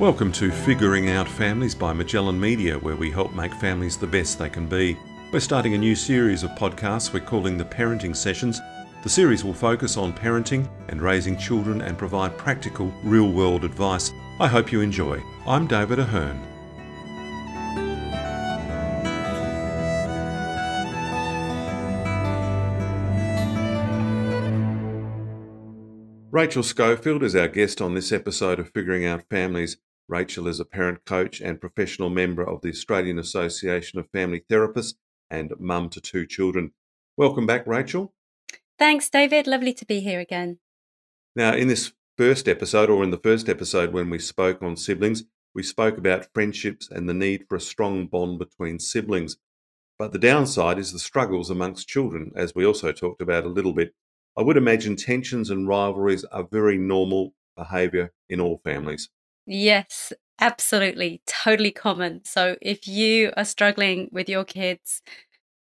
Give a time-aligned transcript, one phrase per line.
[0.00, 4.40] Welcome to Figuring Out Families by Magellan Media, where we help make families the best
[4.40, 4.98] they can be.
[5.32, 8.60] We're starting a new series of podcasts we're calling the Parenting Sessions.
[9.04, 14.10] The series will focus on parenting and raising children and provide practical, real world advice.
[14.40, 15.22] I hope you enjoy.
[15.46, 16.44] I'm David Ahern.
[26.32, 29.76] Rachel Schofield is our guest on this episode of Figuring Out Families.
[30.08, 34.94] Rachel is a parent coach and professional member of the Australian Association of Family Therapists
[35.30, 36.72] and mum to two children.
[37.16, 38.12] Welcome back, Rachel.
[38.78, 39.46] Thanks, David.
[39.46, 40.58] Lovely to be here again.
[41.34, 45.24] Now, in this first episode, or in the first episode when we spoke on siblings,
[45.54, 49.38] we spoke about friendships and the need for a strong bond between siblings.
[49.98, 53.72] But the downside is the struggles amongst children, as we also talked about a little
[53.72, 53.94] bit.
[54.36, 59.08] I would imagine tensions and rivalries are very normal behaviour in all families.
[59.46, 61.22] Yes, absolutely.
[61.26, 62.24] Totally common.
[62.24, 65.02] So if you are struggling with your kids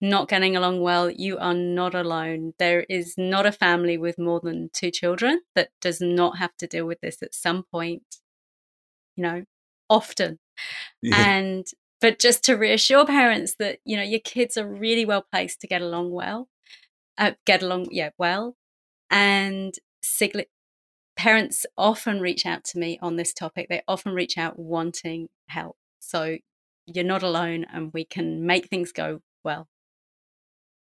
[0.00, 2.55] not getting along well, you are not alone.
[2.58, 6.66] There is not a family with more than two children that does not have to
[6.66, 8.05] deal with this at some point,
[9.16, 9.44] you know,
[9.88, 10.38] often.
[11.03, 11.34] Yeah.
[11.34, 11.66] And
[12.00, 15.66] but just to reassure parents that, you know, your kids are really well placed to
[15.69, 16.48] get along well,
[17.19, 18.56] uh, get along, yeah, well,
[19.10, 19.75] and
[21.23, 23.69] parents often reach out to me on this topic.
[23.69, 25.77] They often reach out wanting help.
[26.01, 26.39] So
[26.87, 29.69] you're not alone and we can make things go well.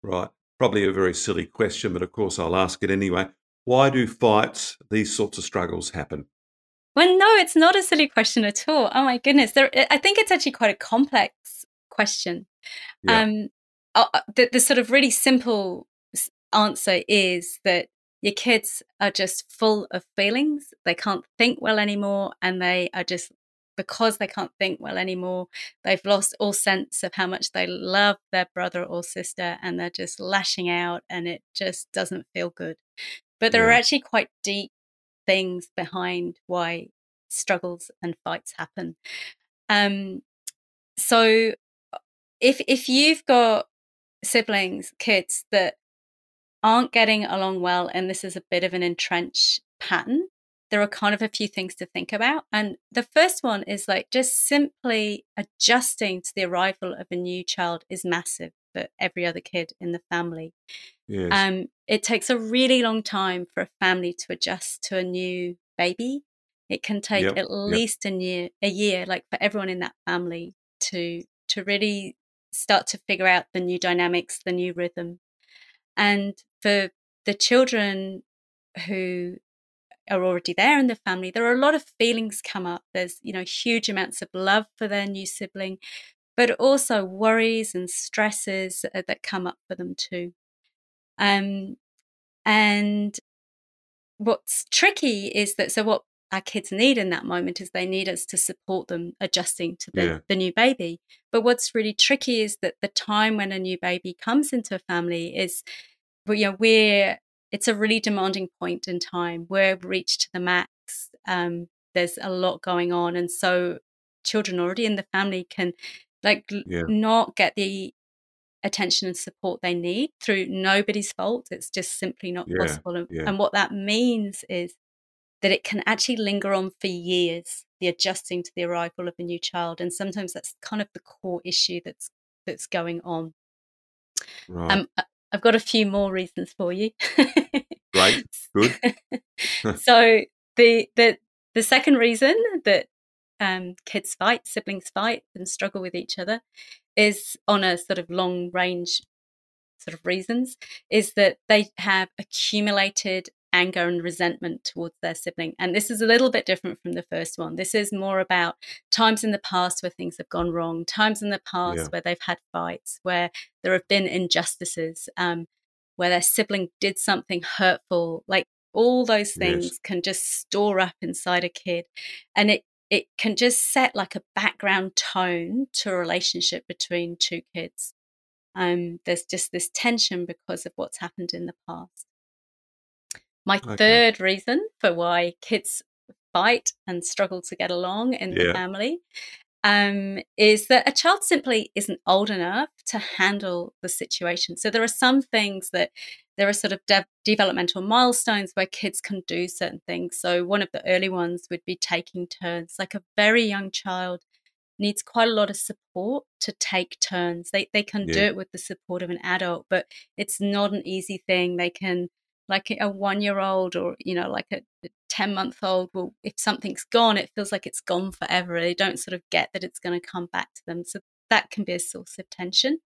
[0.03, 0.29] Right.
[0.59, 3.29] Probably a very silly question, but of course I'll ask it anyway.
[3.65, 6.27] Why do fights, these sorts of struggles happen?
[6.95, 8.91] Well, no, it's not a silly question at all.
[8.95, 9.53] Oh my goodness.
[9.53, 12.45] There, I think it's actually quite a complex question.
[13.03, 13.23] Yeah.
[13.23, 13.49] Um,
[13.95, 15.87] uh, uh, the, the sort of really simple
[16.53, 17.89] answer is that
[18.27, 20.75] your kids are just full of feelings.
[20.85, 23.31] They can't think well anymore, and they are just
[23.77, 25.47] because they can't think well anymore,
[25.85, 29.91] they've lost all sense of how much they love their brother or sister, and they're
[29.91, 32.75] just lashing out, and it just doesn't feel good.
[33.39, 33.69] But there yeah.
[33.69, 34.73] are actually quite deep
[35.25, 36.89] things behind why
[37.29, 38.97] struggles and fights happen.
[39.69, 40.23] Um,
[40.99, 41.53] so
[42.41, 43.67] if if you've got
[44.25, 45.75] siblings, kids that
[46.67, 50.27] aren't getting along well and this is a bit of an entrenched pattern,
[50.73, 52.43] there are kind of a few things to think about.
[52.53, 57.45] And the first one is like just simply adjusting to the arrival of a new
[57.45, 60.55] child is massive for every other kid in the family.
[61.07, 61.31] Yes.
[61.31, 65.57] Um, it takes a really long time for a family to adjust to a new
[65.79, 66.23] baby.
[66.69, 67.37] It can take yep.
[67.37, 68.13] at least yep.
[68.13, 72.17] a year, a year, like for everyone in that family to to really
[72.53, 75.21] start to figure out the new dynamics, the new rhythm.
[75.97, 76.35] And
[76.67, 76.91] for
[77.27, 78.25] the children
[78.87, 79.37] who
[80.11, 82.83] are already there in the family, there are a lot of feelings come up.
[82.93, 85.79] There's, you know, huge amounts of love for their new sibling,
[86.37, 90.33] but also worries and stresses that come up for them too.
[91.19, 91.77] Um,
[92.45, 93.17] and
[94.19, 96.03] what's tricky is that so what
[96.33, 99.93] our kids need in that moment is they need us to support them adjusting to
[99.95, 100.19] the, yeah.
[100.29, 100.99] the new baby.
[101.31, 104.81] But what's really tricky is that the time when a new baby comes into a
[104.81, 105.63] family is
[106.27, 107.19] but know we're
[107.53, 109.47] it's a really demanding point in time.
[109.49, 111.11] We're reached to the max.
[111.27, 113.79] Um, there's a lot going on, and so
[114.25, 115.73] children already in the family can
[116.23, 116.83] like yeah.
[116.89, 117.95] not get the
[118.65, 121.49] attention and support they need through nobody's fault.
[121.51, 122.59] It's just simply not yeah.
[122.59, 122.97] possible.
[122.97, 123.23] And, yeah.
[123.27, 124.75] and what that means is
[125.43, 127.65] that it can actually linger on for years.
[127.81, 131.01] The adjusting to the arrival of a new child, and sometimes that's kind of the
[131.01, 132.11] core issue that's
[132.47, 133.35] that's going on.
[134.49, 134.73] Right.
[134.73, 134.89] Um,
[135.37, 136.93] I've got a few more reasons for you.
[137.95, 138.25] right.
[138.55, 138.75] Good.
[139.77, 140.23] so
[140.57, 141.19] the the
[141.55, 142.87] the second reason that
[143.39, 146.41] um, kids fight, siblings fight, and struggle with each other
[146.97, 149.03] is on a sort of long range
[149.77, 150.57] sort of reasons
[150.91, 155.55] is that they have accumulated anger and resentment towards their sibling.
[155.59, 157.57] And this is a little bit different from the first one.
[157.57, 158.57] This is more about
[158.91, 161.87] times in the past where things have gone wrong, times in the past yeah.
[161.91, 163.31] where they've had fights, where
[163.63, 165.47] there have been injustices, um,
[165.97, 168.25] where their sibling did something hurtful.
[168.29, 168.45] Like
[168.75, 169.79] all those things yes.
[169.83, 171.87] can just store up inside a kid.
[172.37, 177.41] And it it can just set like a background tone to a relationship between two
[177.53, 177.95] kids.
[178.55, 182.07] Um, there's just this tension because of what's happened in the past.
[183.47, 183.77] My okay.
[183.77, 185.83] third reason for why kids
[186.33, 188.49] fight and struggle to get along in yeah.
[188.49, 189.01] the family
[189.65, 194.57] um, is that a child simply isn't old enough to handle the situation.
[194.57, 195.91] So there are some things that
[196.37, 200.19] there are sort of de- developmental milestones where kids can do certain things.
[200.21, 202.75] So one of the early ones would be taking turns.
[202.79, 204.21] Like a very young child
[204.79, 207.51] needs quite a lot of support to take turns.
[207.51, 208.15] They they can yeah.
[208.15, 211.57] do it with the support of an adult, but it's not an easy thing.
[211.57, 212.09] They can
[212.49, 214.63] like a one year old or you know like a
[215.09, 218.61] 10 month old will if something's gone it feels like it's gone forever.
[218.61, 220.85] They don't sort of get that it's going to come back to them.
[220.85, 221.01] So
[221.31, 222.79] that can be a source of tension.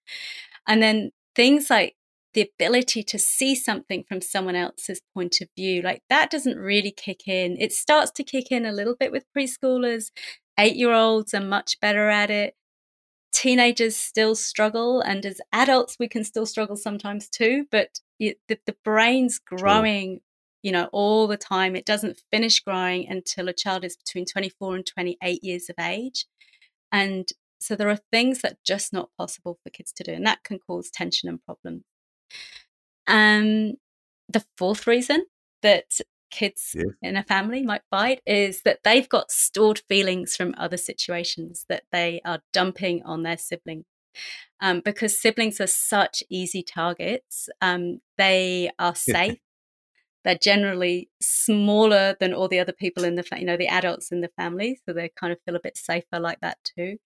[0.67, 1.95] And then things like
[2.33, 6.91] the ability to see something from someone else's point of view like that doesn't really
[6.91, 7.57] kick in.
[7.59, 10.11] It starts to kick in a little bit with preschoolers.
[10.59, 12.55] Eight year olds are much better at it.
[13.33, 18.59] Teenagers still struggle and as adults we can still struggle sometimes too but it, the,
[18.65, 20.21] the brain's growing True.
[20.63, 24.75] you know all the time it doesn't finish growing until a child is between 24
[24.75, 26.25] and 28 years of age
[26.91, 27.29] and
[27.61, 30.43] so there are things that are just not possible for kids to do and that
[30.43, 31.83] can cause tension and problems
[33.07, 33.73] um
[34.27, 35.25] the fourth reason
[35.61, 35.99] that
[36.29, 36.83] kids yeah.
[37.01, 41.83] in a family might fight is that they've got stored feelings from other situations that
[41.91, 43.85] they are dumping on their siblings.
[44.61, 49.39] Um, because siblings are such easy targets, um, they are safe.
[50.25, 54.11] They're generally smaller than all the other people in the, fa- you know, the adults
[54.11, 56.97] in the family, so they kind of feel a bit safer like that too.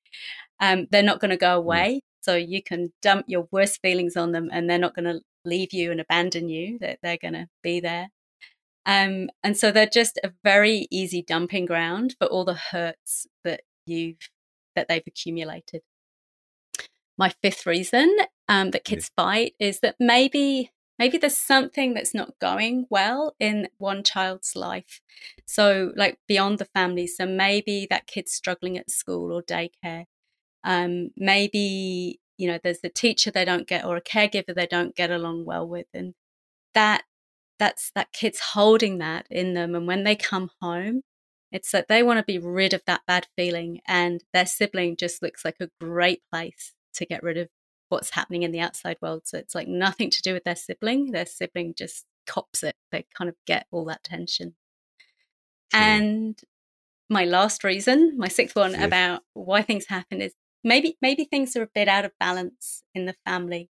[0.59, 1.57] Um, they're not going to go mm.
[1.57, 5.21] away, so you can dump your worst feelings on them, and they're not going to
[5.45, 6.79] leave you and abandon you.
[6.79, 8.09] That they're, they're going to be there.
[8.85, 13.61] Um, and so they're just a very easy dumping ground for all the hurts that
[13.85, 14.17] you've
[14.75, 15.81] that they've accumulated.
[17.17, 18.15] My fifth reason
[18.47, 19.23] um, that kids yeah.
[19.23, 25.01] fight is that maybe maybe there's something that's not going well in one child's life.
[25.45, 27.07] So like beyond the family.
[27.07, 30.05] So maybe that kid's struggling at school or daycare.
[30.63, 34.95] Um, maybe you know there's a teacher they don't get or a caregiver they don't
[34.95, 36.13] get along well with, and
[36.73, 37.03] that
[37.59, 41.01] that's that kid's holding that in them and when they come home
[41.51, 45.21] it's that they want to be rid of that bad feeling and their sibling just
[45.21, 47.49] looks like a great place to get rid of
[47.89, 51.11] what's happening in the outside world so it's like nothing to do with their sibling
[51.11, 54.55] their sibling just cops it they kind of get all that tension
[55.73, 55.81] sure.
[55.81, 56.41] and
[57.09, 58.83] my last reason my sixth one yes.
[58.83, 63.05] about why things happen is maybe maybe things are a bit out of balance in
[63.05, 63.69] the family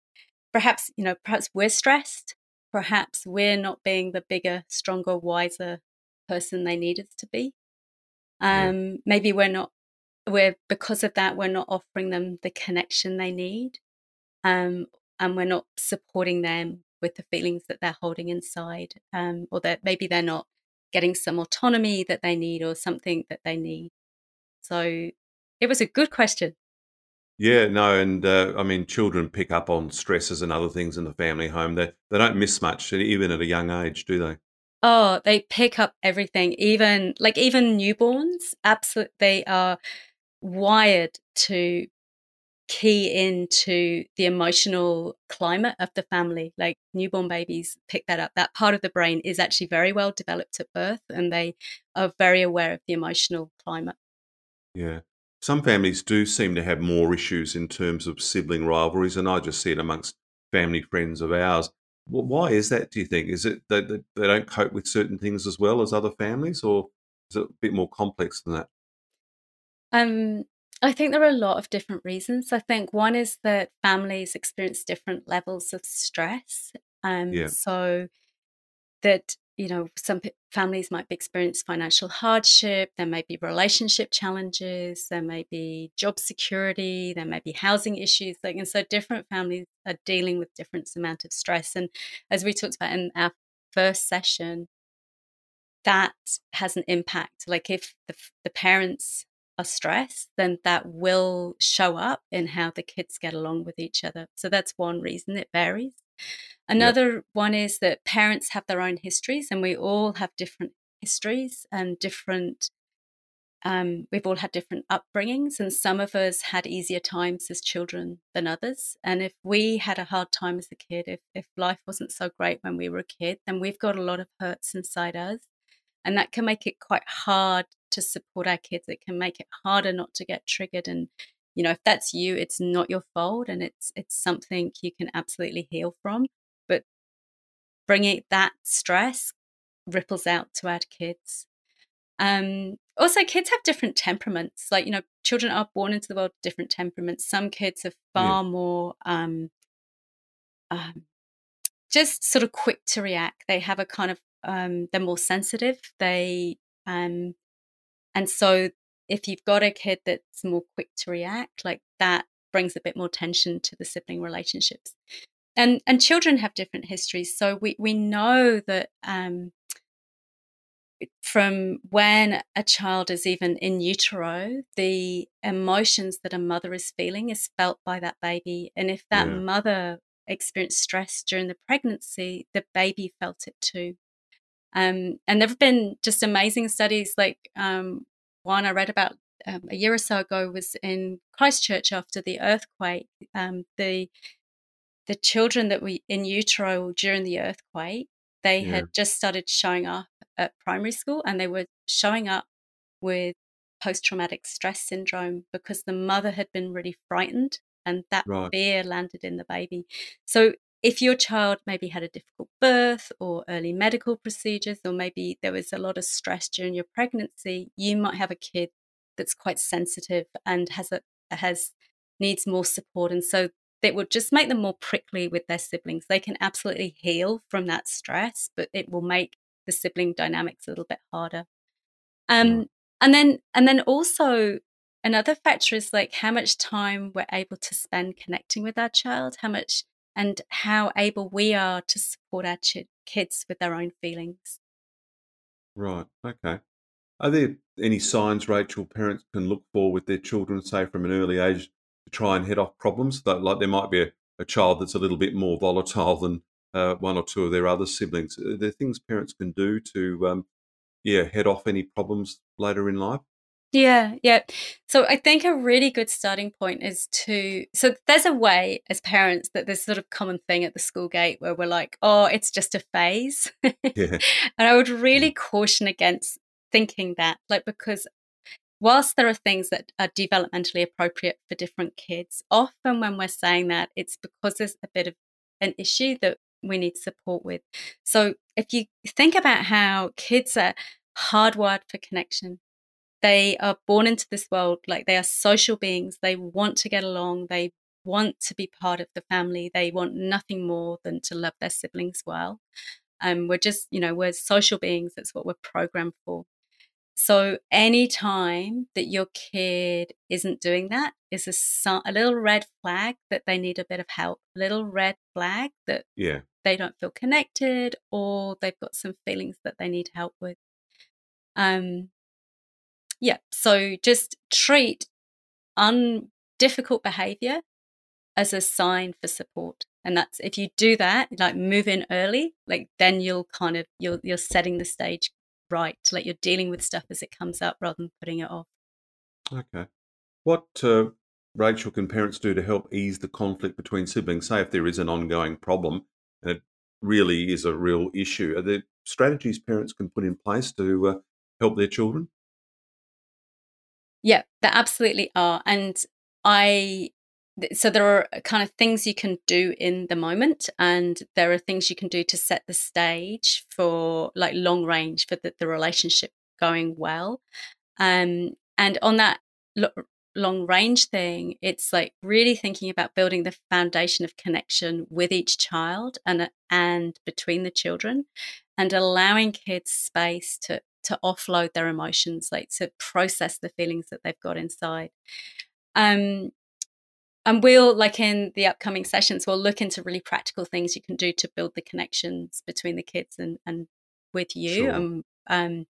[0.52, 2.34] perhaps you know perhaps we're stressed
[2.72, 5.80] perhaps we're not being the bigger, stronger, wiser
[6.28, 7.52] person they need us to be.
[8.40, 8.96] Um, yeah.
[9.06, 9.70] Maybe we're not,
[10.30, 13.78] we're because of that, we're not offering them the connection they need.
[14.44, 14.86] Um,
[15.18, 19.84] and we're not supporting them with the feelings that they're holding inside, um, or that
[19.84, 20.46] maybe they're not
[20.92, 23.90] getting some autonomy that they need or something that they need.
[24.60, 25.10] So
[25.60, 26.54] it was a good question.
[27.38, 31.04] Yeah, no, and uh, I mean, children pick up on stresses and other things in
[31.04, 31.76] the family home.
[31.76, 34.36] They they don't miss much, even at a young age, do they?
[34.82, 36.54] Oh, they pick up everything.
[36.54, 39.78] Even like even newborns, absolutely, they are
[40.40, 41.86] wired to
[42.68, 46.52] key into the emotional climate of the family.
[46.58, 48.32] Like newborn babies pick that up.
[48.36, 51.56] That part of the brain is actually very well developed at birth, and they
[51.96, 53.96] are very aware of the emotional climate.
[54.74, 55.00] Yeah.
[55.40, 59.40] Some families do seem to have more issues in terms of sibling rivalries, and I
[59.40, 60.16] just see it amongst
[60.52, 61.70] family friends of ours.
[62.06, 63.28] Why is that, do you think?
[63.28, 66.88] Is it that they don't cope with certain things as well as other families, or
[67.30, 68.68] is it a bit more complex than that?
[69.92, 70.44] Um,
[70.80, 72.52] I think there are a lot of different reasons.
[72.52, 76.72] I think one is that families experience different levels of stress.
[77.02, 77.48] Um, yeah.
[77.48, 78.08] So
[79.02, 80.20] that you know, some
[80.52, 82.92] families might be experiencing financial hardship.
[82.96, 85.08] There may be relationship challenges.
[85.08, 87.12] There may be job security.
[87.12, 88.36] There may be housing issues.
[88.44, 91.74] Like, and so different families are dealing with different amount of stress.
[91.74, 91.88] And
[92.30, 93.32] as we talked about in our
[93.72, 94.68] first session,
[95.84, 96.14] that
[96.52, 97.48] has an impact.
[97.48, 98.14] Like if the,
[98.44, 99.26] the parents
[99.58, 104.04] are stressed, then that will show up in how the kids get along with each
[104.04, 104.28] other.
[104.36, 105.94] So that's one reason it varies.
[106.68, 107.24] Another yep.
[107.32, 111.98] one is that parents have their own histories, and we all have different histories and
[111.98, 112.70] different.
[113.64, 118.20] Um, we've all had different upbringings, and some of us had easier times as children
[118.34, 118.96] than others.
[119.02, 122.30] And if we had a hard time as a kid, if, if life wasn't so
[122.38, 125.40] great when we were a kid, then we've got a lot of hurts inside us.
[126.04, 128.84] And that can make it quite hard to support our kids.
[128.88, 131.08] It can make it harder not to get triggered and
[131.54, 135.10] you know if that's you it's not your fault and it's it's something you can
[135.12, 136.26] absolutely heal from
[136.68, 136.84] but
[137.88, 139.32] bringing that stress
[139.86, 141.46] ripples out to our kids
[142.20, 146.30] um also kids have different temperaments like you know children are born into the world
[146.30, 148.50] with different temperaments some kids are far yeah.
[148.50, 149.50] more um,
[150.70, 151.02] um
[151.90, 153.44] just sort of quick to react.
[153.48, 155.78] They have a kind of um, they're more sensitive.
[155.98, 157.34] They um,
[158.18, 158.70] and so
[159.08, 162.96] if you've got a kid that's more quick to react, like that brings a bit
[162.96, 164.96] more tension to the sibling relationships.
[165.54, 169.52] And and children have different histories, so we we know that um,
[171.22, 177.30] from when a child is even in utero, the emotions that a mother is feeling
[177.30, 179.34] is felt by that baby, and if that yeah.
[179.34, 183.94] mother experienced stress during the pregnancy, the baby felt it too.
[184.74, 188.06] Um, and there have been just amazing studies, like um,
[188.42, 189.14] one I read about
[189.46, 193.08] um, a year or so ago was in Christchurch after the earthquake.
[193.34, 194.08] Um, the
[195.06, 198.08] the children that were in utero during the earthquake,
[198.44, 198.76] they yeah.
[198.76, 200.06] had just started showing up
[200.36, 202.44] at primary school, and they were showing up
[203.00, 203.34] with
[203.82, 208.50] post traumatic stress syndrome because the mother had been really frightened and that right.
[208.52, 209.86] fear landed in the baby.
[210.24, 215.38] So if your child maybe had a difficult birth or early medical procedures, or maybe
[215.42, 218.70] there was a lot of stress during your pregnancy, you might have a kid
[219.16, 221.72] that's quite sensitive and has a has
[222.20, 223.48] needs more support, and so
[223.82, 226.06] that would just make them more prickly with their siblings.
[226.08, 230.70] They can absolutely heal from that stress, but it will make the sibling dynamics a
[230.70, 231.44] little bit harder.
[232.28, 232.66] Um,
[233.00, 234.58] and then and then also
[235.04, 239.36] another factor is like how much time we're able to spend connecting with our child,
[239.40, 239.84] how much
[240.18, 244.58] and how able we are to support our ch- kids with their own feelings.
[245.76, 246.06] Right.
[246.26, 246.58] Okay.
[247.20, 251.12] Are there any signs, Rachel, parents can look for with their children, say from an
[251.12, 251.70] early age,
[252.04, 253.22] to try and head off problems?
[253.22, 256.42] That like there might be a, a child that's a little bit more volatile than
[256.74, 258.36] uh, one or two of their other siblings.
[258.40, 260.46] Are there things parents can do to, um,
[261.04, 263.20] yeah, head off any problems later in life?
[263.72, 264.40] Yeah, yeah.
[264.88, 269.00] So I think a really good starting point is to so there's a way as
[269.02, 272.24] parents that there's sort of common thing at the school gate where we're like, oh,
[272.24, 273.52] it's just a phase.
[273.94, 274.18] Yeah.
[274.58, 276.38] and I would really caution against
[276.72, 278.06] thinking that, like because
[278.80, 283.68] whilst there are things that are developmentally appropriate for different kids, often when we're saying
[283.68, 285.14] that, it's because there's a bit of
[285.60, 287.60] an issue that we need support with.
[288.04, 290.74] So if you think about how kids are
[291.16, 292.60] hardwired for connection,
[293.22, 296.18] they are born into this world like they are social beings.
[296.22, 297.46] They want to get along.
[297.50, 297.72] They
[298.04, 299.70] want to be part of the family.
[299.72, 302.60] They want nothing more than to love their siblings well.
[303.20, 305.12] Um, we're just, you know, we're social beings.
[305.16, 306.44] That's what we're programmed for.
[307.14, 313.16] So any time that your kid isn't doing that is a, a little red flag
[313.28, 314.38] that they need a bit of help.
[314.56, 316.40] A little red flag that yeah.
[316.64, 320.58] they don't feel connected or they've got some feelings that they need help with.
[321.56, 322.10] Um,
[323.20, 323.38] yeah.
[323.52, 325.06] So just treat
[325.76, 327.60] un difficult behavior
[328.36, 329.84] as a sign for support.
[330.04, 333.86] And that's if you do that, like move in early, like then you'll kind of
[333.98, 335.30] you're you're setting the stage
[335.70, 338.66] right, like you're dealing with stuff as it comes up rather than putting it off.
[339.52, 339.86] Okay.
[340.44, 341.06] What uh,
[341.54, 344.48] Rachel can parents do to help ease the conflict between siblings?
[344.48, 346.06] Say if there is an ongoing problem
[346.42, 346.62] and it
[347.02, 351.14] really is a real issue, are there strategies parents can put in place to uh,
[351.60, 352.28] help their children?
[354.22, 355.62] Yeah, there absolutely are.
[355.64, 355.96] And
[356.44, 357.10] I,
[357.72, 361.58] so there are kind of things you can do in the moment, and there are
[361.58, 365.66] things you can do to set the stage for like long range for the, the
[365.66, 367.40] relationship going well.
[367.98, 369.40] Um, and on that
[369.76, 369.90] lo-
[370.36, 375.58] long range thing, it's like really thinking about building the foundation of connection with each
[375.58, 378.26] child and and between the children,
[378.76, 384.20] and allowing kids space to to offload their emotions, like to process the feelings that
[384.24, 385.10] they've got inside.
[385.94, 386.52] Um,
[387.44, 391.16] and we'll, like in the upcoming sessions, we'll look into really practical things you can
[391.16, 393.88] do to build the connections between the kids and, and
[394.34, 394.84] with you.
[394.84, 394.90] Sure.
[394.90, 395.86] And, um,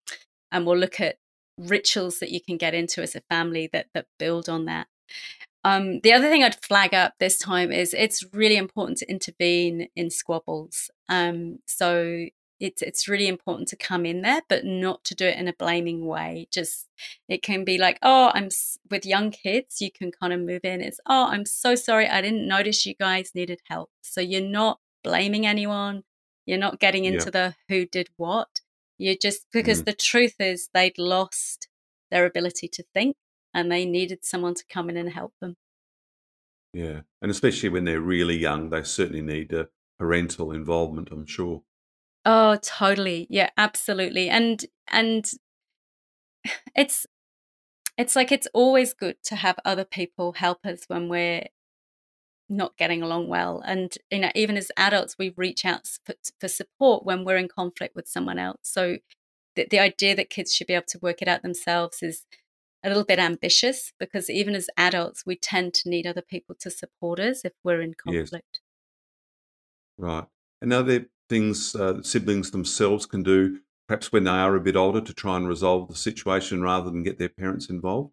[0.52, 1.16] and we'll look at
[1.58, 4.86] rituals that you can get into as a family that, that build on that.
[5.64, 9.88] Um, the other thing I'd flag up this time is it's really important to intervene
[9.96, 10.90] in squabbles.
[11.08, 12.26] Um, so
[12.60, 15.52] it's it's really important to come in there but not to do it in a
[15.52, 16.48] blaming way.
[16.50, 16.88] Just
[17.28, 18.48] it can be like oh i'm
[18.90, 20.80] with young kids you can kind of move in.
[20.80, 23.90] It's oh i'm so sorry i didn't notice you guys needed help.
[24.02, 26.04] So you're not blaming anyone
[26.46, 27.30] you're not getting into yeah.
[27.30, 28.60] the who did what.
[28.96, 29.86] You're just because mm.
[29.86, 31.68] the truth is they'd lost
[32.10, 33.16] their ability to think
[33.52, 35.56] and they needed someone to come in and help them.
[36.72, 41.62] Yeah and especially when they're really young they certainly need a parental involvement i'm sure
[42.30, 43.26] Oh, totally.
[43.30, 44.28] Yeah, absolutely.
[44.28, 45.26] And and
[46.76, 47.06] it's
[47.96, 51.46] it's like it's always good to have other people help us when we're
[52.50, 56.48] not getting along well and you know even as adults we reach out for, for
[56.48, 58.96] support when we're in conflict with someone else so
[59.54, 62.24] the, the idea that kids should be able to work it out themselves is
[62.82, 66.70] a little bit ambitious because even as adults we tend to need other people to
[66.70, 68.60] support us if we're in conflict yes.
[69.98, 70.26] right
[70.62, 74.76] and are there things uh, siblings themselves can do perhaps when they are a bit
[74.76, 78.12] older to try and resolve the situation rather than get their parents involved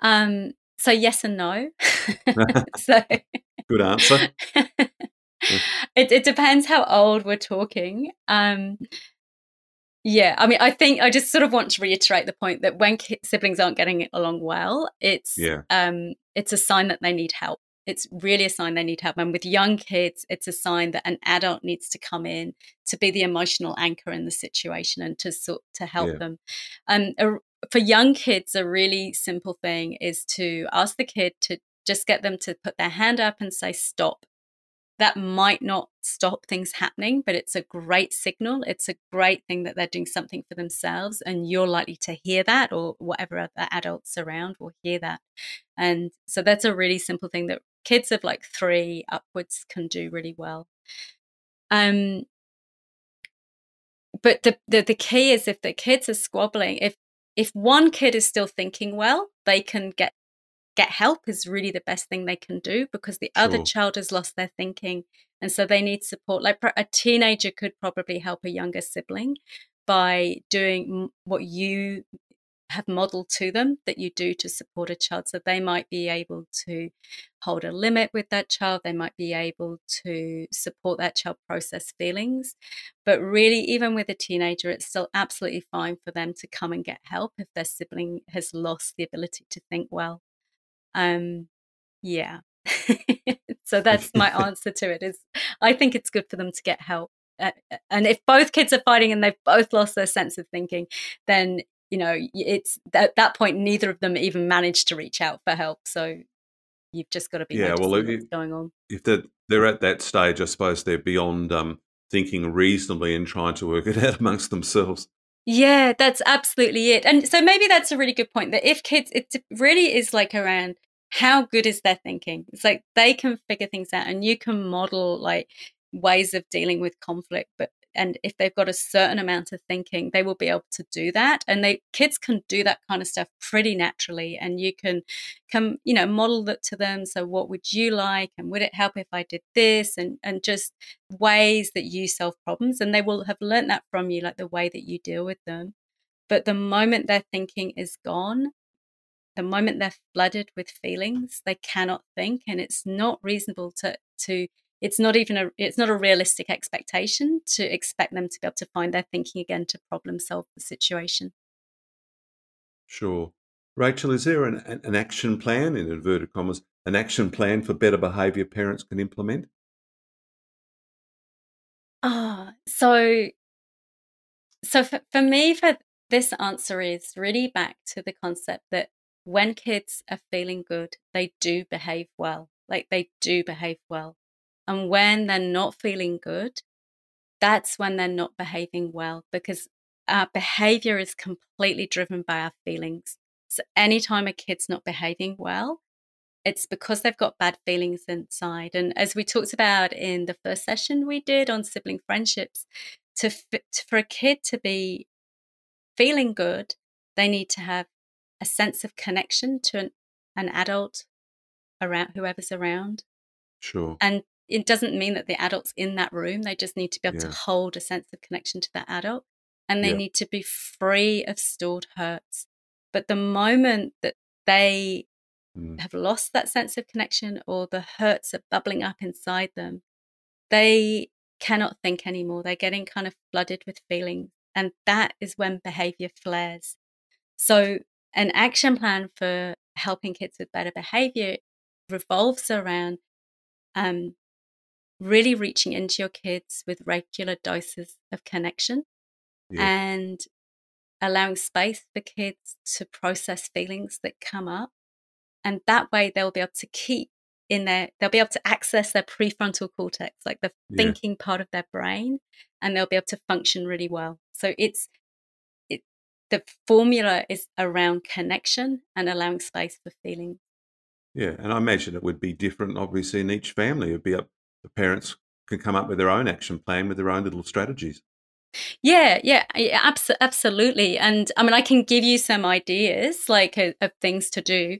[0.00, 1.70] um so yes and no.
[2.76, 3.02] so
[3.68, 4.18] good answer.
[5.94, 8.12] it, it depends how old we're talking.
[8.28, 8.78] Um,
[10.02, 12.78] yeah, I mean, I think I just sort of want to reiterate the point that
[12.78, 15.62] when siblings aren't getting along well, it's yeah.
[15.68, 17.60] um, it's a sign that they need help.
[17.90, 19.18] It's really a sign they need help.
[19.18, 22.54] And with young kids, it's a sign that an adult needs to come in
[22.86, 26.18] to be the emotional anchor in the situation and to sort to help yeah.
[26.18, 26.38] them.
[26.88, 27.26] Um, a,
[27.70, 32.22] for young kids, a really simple thing is to ask the kid to just get
[32.22, 34.24] them to put their hand up and say stop.
[34.98, 38.62] That might not stop things happening, but it's a great signal.
[38.66, 42.42] It's a great thing that they're doing something for themselves, and you're likely to hear
[42.44, 45.20] that, or whatever other adults around will hear that.
[45.76, 50.10] And so that's a really simple thing that kids of like three upwards can do
[50.10, 50.66] really well.
[51.70, 52.24] Um,
[54.22, 56.96] but the, the the key is if the kids are squabbling, if
[57.36, 60.12] if one kid is still thinking well, they can get
[60.76, 63.44] get help is really the best thing they can do because the sure.
[63.44, 65.04] other child has lost their thinking
[65.42, 69.36] and so they need support like a teenager could probably help a younger sibling
[69.86, 72.04] by doing what you
[72.70, 75.28] have modeled to them that you do to support a child.
[75.28, 76.90] So they might be able to
[77.42, 81.92] hold a limit with that child, they might be able to support that child process
[81.98, 82.54] feelings.
[83.04, 86.84] But really, even with a teenager, it's still absolutely fine for them to come and
[86.84, 90.22] get help if their sibling has lost the ability to think well.
[90.94, 91.48] Um,
[92.02, 92.40] yeah.
[93.64, 95.18] so that's my answer to it is
[95.60, 97.10] I think it's good for them to get help.
[97.40, 97.52] Uh,
[97.88, 100.86] and if both kids are fighting and they've both lost their sense of thinking,
[101.26, 105.40] then you know, it's at that point neither of them even managed to reach out
[105.44, 105.80] for help.
[105.84, 106.18] So
[106.92, 107.74] you've just got to be yeah.
[107.78, 108.72] Well, if, going on.
[108.88, 113.54] If they're they're at that stage, I suppose they're beyond um, thinking reasonably and trying
[113.54, 115.08] to work it out amongst themselves.
[115.46, 117.04] Yeah, that's absolutely it.
[117.06, 120.34] And so maybe that's a really good point that if kids, it really is like
[120.34, 120.76] around
[121.10, 122.44] how good is their thinking?
[122.52, 125.48] It's like they can figure things out and you can model like
[125.92, 130.10] ways of dealing with conflict, but and if they've got a certain amount of thinking
[130.12, 131.44] they will be able to do that.
[131.46, 135.02] And they kids can do that kind of stuff pretty naturally and you can
[135.50, 137.06] come you know model that to them.
[137.06, 138.32] So what would you like?
[138.38, 139.96] And would it help if i did this?
[139.96, 140.72] And and just
[141.10, 144.46] ways that you solve problems and they will have learned that from you like the
[144.46, 145.74] way that you deal with them.
[146.28, 148.52] But the moment their thinking is gone
[149.36, 154.46] the moment they're flooded with feelings they cannot think and it's not reasonable to to
[154.80, 158.54] it's not even a it's not a realistic expectation to expect them to be able
[158.54, 161.32] to find their thinking again to problem solve the situation.
[162.86, 163.32] Sure.
[163.76, 167.98] Rachel is there an, an action plan in inverted commas an action plan for better
[167.98, 169.48] behavior parents can implement?
[172.02, 173.28] Ah oh, so
[174.64, 175.76] so for, for me for
[176.08, 178.90] this answer is really back to the concept that
[179.24, 182.48] when kids are feeling good they do behave well.
[182.68, 184.16] Like they do behave well
[184.66, 186.60] and when they're not feeling good,
[187.40, 189.68] that's when they're not behaving well because
[190.06, 193.16] our behavior is completely driven by our feelings.
[193.48, 195.80] So anytime a kid's not behaving well,
[196.44, 198.70] it's because they've got bad feelings inside.
[198.74, 202.66] And as we talked about in the first session we did on sibling friendships,
[203.16, 203.30] to,
[203.86, 205.06] for a kid to be
[205.96, 206.74] feeling good,
[207.16, 207.86] they need to have
[208.40, 209.90] a sense of connection to an,
[210.36, 211.04] an adult
[211.80, 213.04] around whoever's around.
[213.60, 213.96] Sure.
[214.00, 216.42] And it doesn't mean that the adult's in that room.
[216.42, 217.28] They just need to be able yeah.
[217.28, 219.24] to hold a sense of connection to that adult
[219.70, 219.96] and they yeah.
[219.96, 222.48] need to be free of stored hurts.
[222.92, 225.06] But the moment that they
[225.56, 225.78] mm.
[225.78, 229.82] have lost that sense of connection or the hurts are bubbling up inside them,
[230.50, 232.42] they cannot think anymore.
[232.42, 234.30] They're getting kind of flooded with feelings.
[234.56, 236.76] And that is when behavior flares.
[237.36, 237.78] So,
[238.12, 241.36] an action plan for helping kids with better behavior
[241.88, 242.98] revolves around
[243.76, 244.16] um,
[245.00, 248.84] really reaching into your kids with regular doses of connection
[249.48, 249.62] yeah.
[249.62, 250.20] and
[251.00, 254.70] allowing space for kids to process feelings that come up.
[255.42, 257.08] And that way they'll be able to keep
[257.48, 260.76] in their, they'll be able to access their prefrontal cortex, like the yeah.
[260.76, 262.18] thinking part of their brain,
[262.60, 264.18] and they'll be able to function really well.
[264.32, 264.88] So it's,
[265.70, 265.80] it,
[266.30, 270.36] the formula is around connection and allowing space for feelings.
[271.14, 273.88] Yeah, and I imagine it would be different, obviously, in each family.
[273.88, 274.28] It'd be up
[274.62, 275.16] the parents
[275.48, 278.02] can come up with their own action plan with their own little strategies.
[278.82, 280.98] Yeah, yeah, abs- absolutely.
[280.98, 284.78] And I mean, I can give you some ideas like of, of things to do.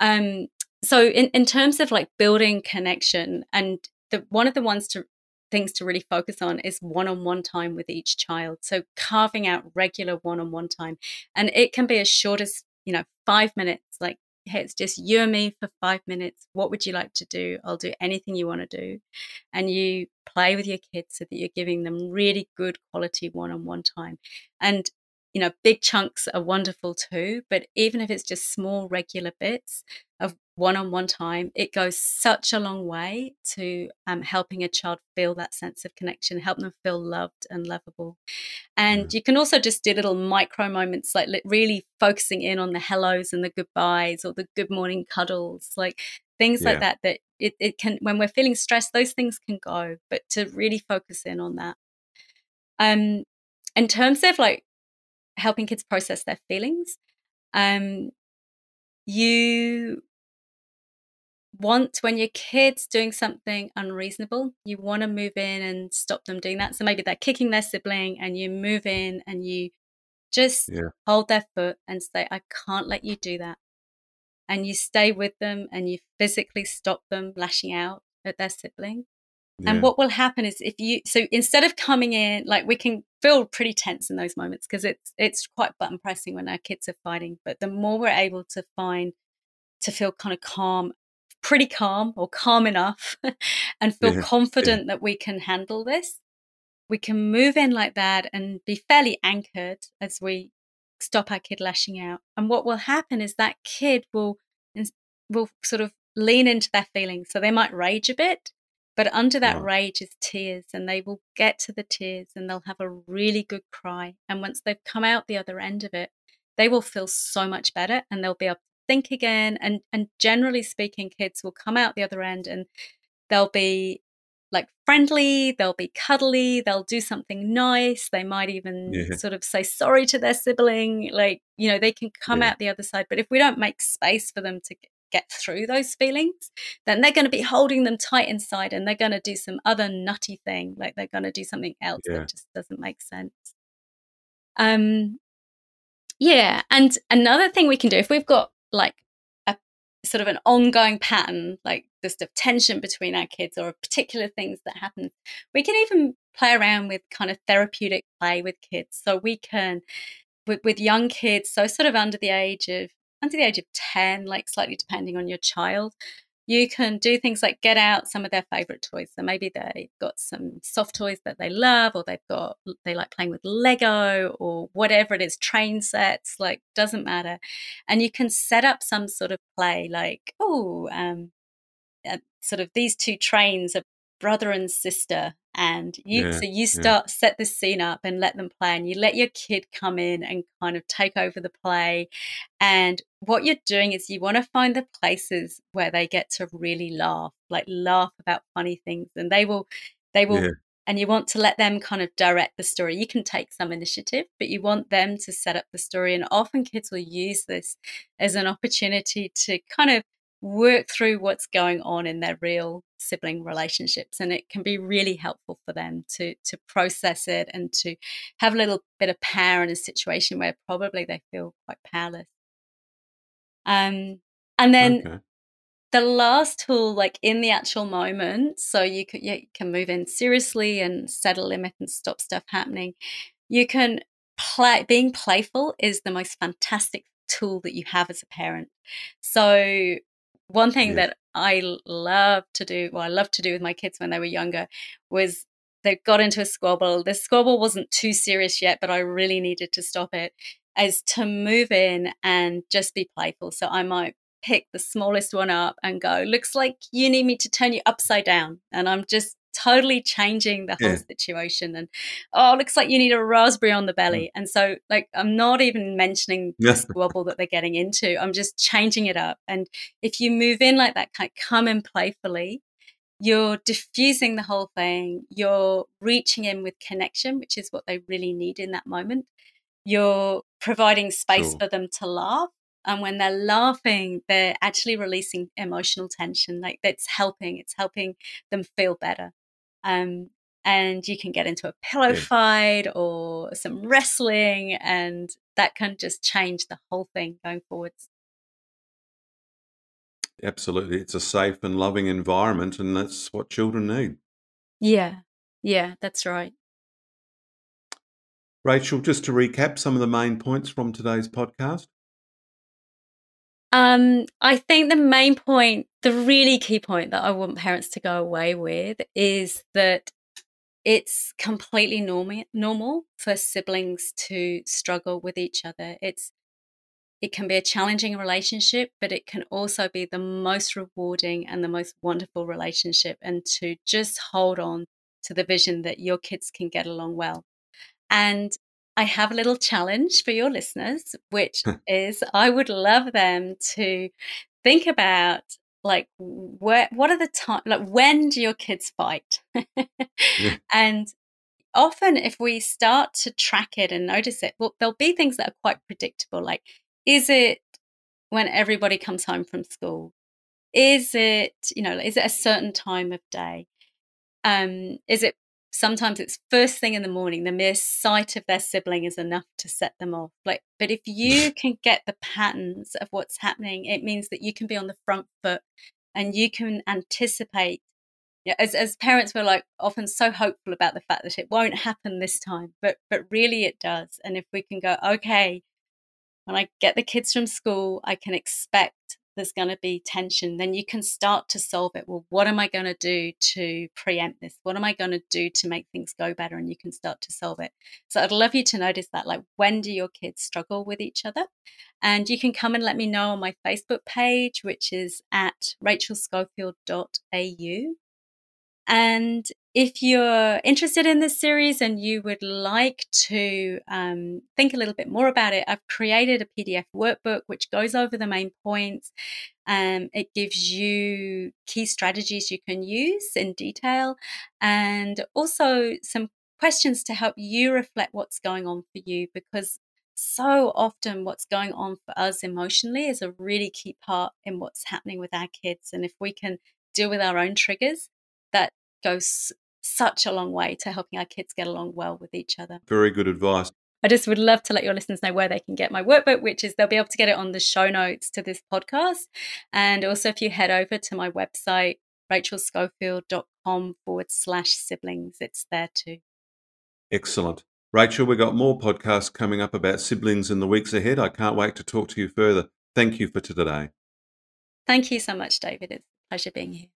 [0.00, 0.46] Um,
[0.84, 3.78] so in, in terms of like building connection and
[4.10, 5.04] the one of the ones to
[5.50, 8.58] things to really focus on is one-on-one time with each child.
[8.60, 10.98] So carving out regular one-on-one time.
[11.34, 14.98] And it can be as short as, you know, five minutes, like hey, it's just
[14.98, 16.46] you and me for five minutes.
[16.52, 17.58] What would you like to do?
[17.64, 19.00] I'll do anything you want to do.
[19.52, 23.50] And you play with your kids so that you're giving them really good quality one
[23.50, 24.18] on one time.
[24.60, 24.86] And,
[25.32, 29.84] you know, big chunks are wonderful too, but even if it's just small, regular bits
[30.20, 34.68] of one on one time, it goes such a long way to um, helping a
[34.68, 38.16] child feel that sense of connection, help them feel loved and lovable.
[38.76, 39.18] And yeah.
[39.18, 43.32] you can also just do little micro moments, like really focusing in on the hellos
[43.32, 46.00] and the goodbyes or the good morning cuddles, like
[46.38, 46.70] things yeah.
[46.70, 50.22] like that, that it, it can, when we're feeling stressed, those things can go, but
[50.30, 51.76] to really focus in on that.
[52.80, 53.22] Um,
[53.76, 54.64] in terms of like
[55.36, 56.98] helping kids process their feelings,
[57.54, 58.10] um,
[59.06, 60.02] you
[61.58, 66.40] want when your kid's doing something unreasonable, you want to move in and stop them
[66.40, 66.74] doing that.
[66.74, 69.70] So maybe they're kicking their sibling and you move in and you
[70.32, 70.90] just yeah.
[71.06, 73.58] hold their foot and say, I can't let you do that.
[74.48, 79.04] And you stay with them and you physically stop them lashing out at their sibling.
[79.58, 79.70] Yeah.
[79.70, 83.02] And what will happen is if you so instead of coming in like we can
[83.20, 86.88] feel pretty tense in those moments because it's it's quite button pressing when our kids
[86.88, 89.14] are fighting, but the more we're able to find
[89.80, 90.92] to feel kind of calm
[91.42, 93.16] pretty calm or calm enough
[93.80, 94.22] and feel yeah.
[94.22, 94.94] confident yeah.
[94.94, 96.20] that we can handle this,
[96.88, 100.50] we can move in like that and be fairly anchored as we
[101.00, 102.20] stop our kid lashing out.
[102.36, 104.38] And what will happen is that kid will
[105.30, 107.28] will sort of lean into their feelings.
[107.30, 108.50] So they might rage a bit,
[108.96, 112.62] but under that rage is tears, and they will get to the tears and they'll
[112.66, 114.14] have a really good cry.
[114.28, 116.10] And once they've come out the other end of it,
[116.56, 118.56] they will feel so much better and they'll be able
[118.88, 122.66] think again and and generally speaking kids will come out the other end and
[123.30, 124.02] they'll be
[124.50, 129.16] like friendly they'll be cuddly they'll do something nice they might even yeah.
[129.16, 132.50] sort of say sorry to their sibling like you know they can come yeah.
[132.50, 134.74] out the other side but if we don't make space for them to
[135.10, 136.50] get through those feelings
[136.86, 139.58] then they're going to be holding them tight inside and they're going to do some
[139.64, 142.18] other nutty thing like they're going to do something else yeah.
[142.18, 143.32] that just doesn't make sense
[144.58, 145.18] um
[146.18, 148.94] yeah and another thing we can do if we've got like
[149.46, 149.56] a
[150.04, 154.58] sort of an ongoing pattern, like just of tension between our kids or particular things
[154.64, 155.10] that happen.
[155.54, 159.00] We can even play around with kind of therapeutic play with kids.
[159.04, 159.82] So we can,
[160.46, 162.90] with, with young kids, so sort of under the age of
[163.22, 165.94] under the age of 10, like slightly depending on your child,
[166.48, 169.10] you can do things like get out some of their favorite toys.
[169.14, 172.56] So maybe they've got some soft toys that they love, or they've got,
[172.86, 177.38] they like playing with Lego or whatever it is, train sets, like doesn't matter.
[177.86, 181.32] And you can set up some sort of play like, oh, um,
[182.08, 183.82] uh, sort of these two trains are
[184.18, 187.10] brother and sister and you yeah, so you start yeah.
[187.10, 190.22] set the scene up and let them play and you let your kid come in
[190.22, 192.08] and kind of take over the play
[192.60, 196.48] and what you're doing is you want to find the places where they get to
[196.52, 199.66] really laugh like laugh about funny things and they will
[200.14, 200.50] they will yeah.
[200.86, 203.72] and you want to let them kind of direct the story you can take some
[203.72, 207.46] initiative but you want them to set up the story and often kids will use
[207.46, 207.76] this
[208.20, 210.04] as an opportunity to kind of
[210.40, 215.14] work through what's going on in their real sibling relationships and it can be really
[215.14, 217.96] helpful for them to to process it and to
[218.38, 222.26] have a little bit of power in a situation where probably they feel quite powerless.
[223.66, 224.20] Um
[224.58, 225.18] and then okay.
[225.92, 230.06] the last tool like in the actual moment so you can you can move in
[230.06, 232.94] seriously and set a limit and stop stuff happening.
[233.48, 234.00] You can
[234.36, 238.68] play being playful is the most fantastic tool that you have as a parent.
[239.20, 239.96] So
[240.48, 240.94] one thing yeah.
[240.96, 244.18] that I love to do, well, I love to do with my kids when they
[244.18, 244.66] were younger,
[245.10, 245.46] was
[245.84, 247.04] they got into a squabble.
[247.04, 250.32] The squabble wasn't too serious yet, but I really needed to stop it.
[250.78, 253.50] Is to move in and just be playful.
[253.50, 257.36] So I might pick the smallest one up and go, looks like you need me
[257.36, 258.60] to turn you upside down.
[258.72, 260.96] And I'm just totally changing the whole yeah.
[260.96, 261.76] situation.
[261.76, 261.88] And
[262.32, 264.26] oh, looks like you need a raspberry on the belly.
[264.26, 264.30] Mm.
[264.34, 268.20] And so, like, I'm not even mentioning the squabble that they're getting into.
[268.20, 269.38] I'm just changing it up.
[269.46, 269.66] And
[270.02, 272.62] if you move in like that, kind of come in playfully,
[273.20, 275.24] you're diffusing the whole thing.
[275.28, 279.26] You're reaching in with connection, which is what they really need in that moment.
[279.84, 282.48] You're providing space for them to laugh
[282.84, 286.60] And when they're laughing, they're actually releasing emotional tension.
[286.60, 287.58] Like that's helping.
[287.58, 288.14] It's helping
[288.50, 289.32] them feel better.
[289.84, 290.30] Um,
[290.64, 292.20] and you can get into a pillow yeah.
[292.20, 298.08] fight or some wrestling, and that can just change the whole thing going forwards.
[300.42, 301.00] Absolutely.
[301.00, 304.16] It's a safe and loving environment, and that's what children need.
[304.80, 305.20] Yeah.
[305.62, 306.52] Yeah, that's right.
[308.64, 311.88] Rachel, just to recap some of the main points from today's podcast.
[313.72, 318.00] Um, I think the main point, the really key point that I want parents to
[318.00, 320.10] go away with is that
[320.84, 325.96] it's completely normal normal for siblings to struggle with each other.
[326.02, 326.32] It's
[327.22, 331.64] it can be a challenging relationship, but it can also be the most rewarding and
[331.64, 333.18] the most wonderful relationship.
[333.22, 334.86] And to just hold on
[335.24, 337.44] to the vision that your kids can get along well.
[338.10, 338.52] And
[338.98, 344.08] I have a little challenge for your listeners, which is I would love them to
[344.64, 345.42] think about
[345.84, 349.40] like where what are the time like when do your kids fight?
[349.54, 350.56] Yeah.
[350.72, 351.06] and
[351.74, 355.50] often if we start to track it and notice it well there'll be things that
[355.50, 356.62] are quite predictable like
[357.06, 357.60] is it
[358.30, 360.12] when everybody comes home from school?
[360.74, 363.68] Is it you know is it a certain time of day?
[364.42, 365.36] Um is it
[365.70, 369.44] sometimes it's first thing in the morning the mere sight of their sibling is enough
[369.58, 370.30] to set them off.
[370.44, 374.52] Like but if you can get the patterns of what's happening it means that you
[374.52, 375.62] can be on the front foot
[376.14, 377.82] and you can anticipate
[378.44, 381.74] yeah, as as parents we're like often so hopeful about the fact that it won't
[381.80, 384.20] happen this time but but really it does.
[384.24, 385.62] And if we can go okay
[386.46, 390.58] when i get the kids from school i can expect there's going to be tension,
[390.58, 392.04] then you can start to solve it.
[392.06, 394.58] Well, what am I going to do to preempt this?
[394.64, 396.56] What am I going to do to make things go better?
[396.56, 397.72] And you can start to solve it.
[398.08, 399.26] So I'd love you to notice that.
[399.26, 401.46] Like, when do your kids struggle with each other?
[402.02, 405.74] And you can come and let me know on my Facebook page, which is at
[405.82, 407.94] rachelschofield.au.
[408.86, 414.76] And if you're interested in this series and you would like to um, think a
[414.76, 418.50] little bit more about it, I've created a PDF workbook which goes over the main
[418.64, 419.12] points.
[419.66, 424.16] Um, it gives you key strategies you can use in detail
[424.60, 426.28] and also some
[426.58, 429.78] questions to help you reflect what's going on for you because
[430.14, 434.86] so often what's going on for us emotionally is a really key part in what's
[434.86, 435.90] happening with our kids.
[435.92, 436.58] And if we can
[436.94, 438.08] deal with our own triggers,
[439.02, 442.80] goes such a long way to helping our kids get along well with each other.
[442.86, 443.70] Very good advice.
[444.02, 446.40] I just would love to let your listeners know where they can get my workbook,
[446.40, 449.26] which is they'll be able to get it on the show notes to this podcast.
[449.72, 451.98] And also, if you head over to my website,
[452.32, 456.18] rachelschofield.com forward slash siblings, it's there too.
[457.10, 457.64] Excellent.
[457.92, 461.18] Rachel, we've got more podcasts coming up about siblings in the weeks ahead.
[461.18, 462.68] I can't wait to talk to you further.
[462.94, 463.88] Thank you for today.
[464.86, 465.90] Thank you so much, David.
[465.90, 466.88] It's a pleasure being here.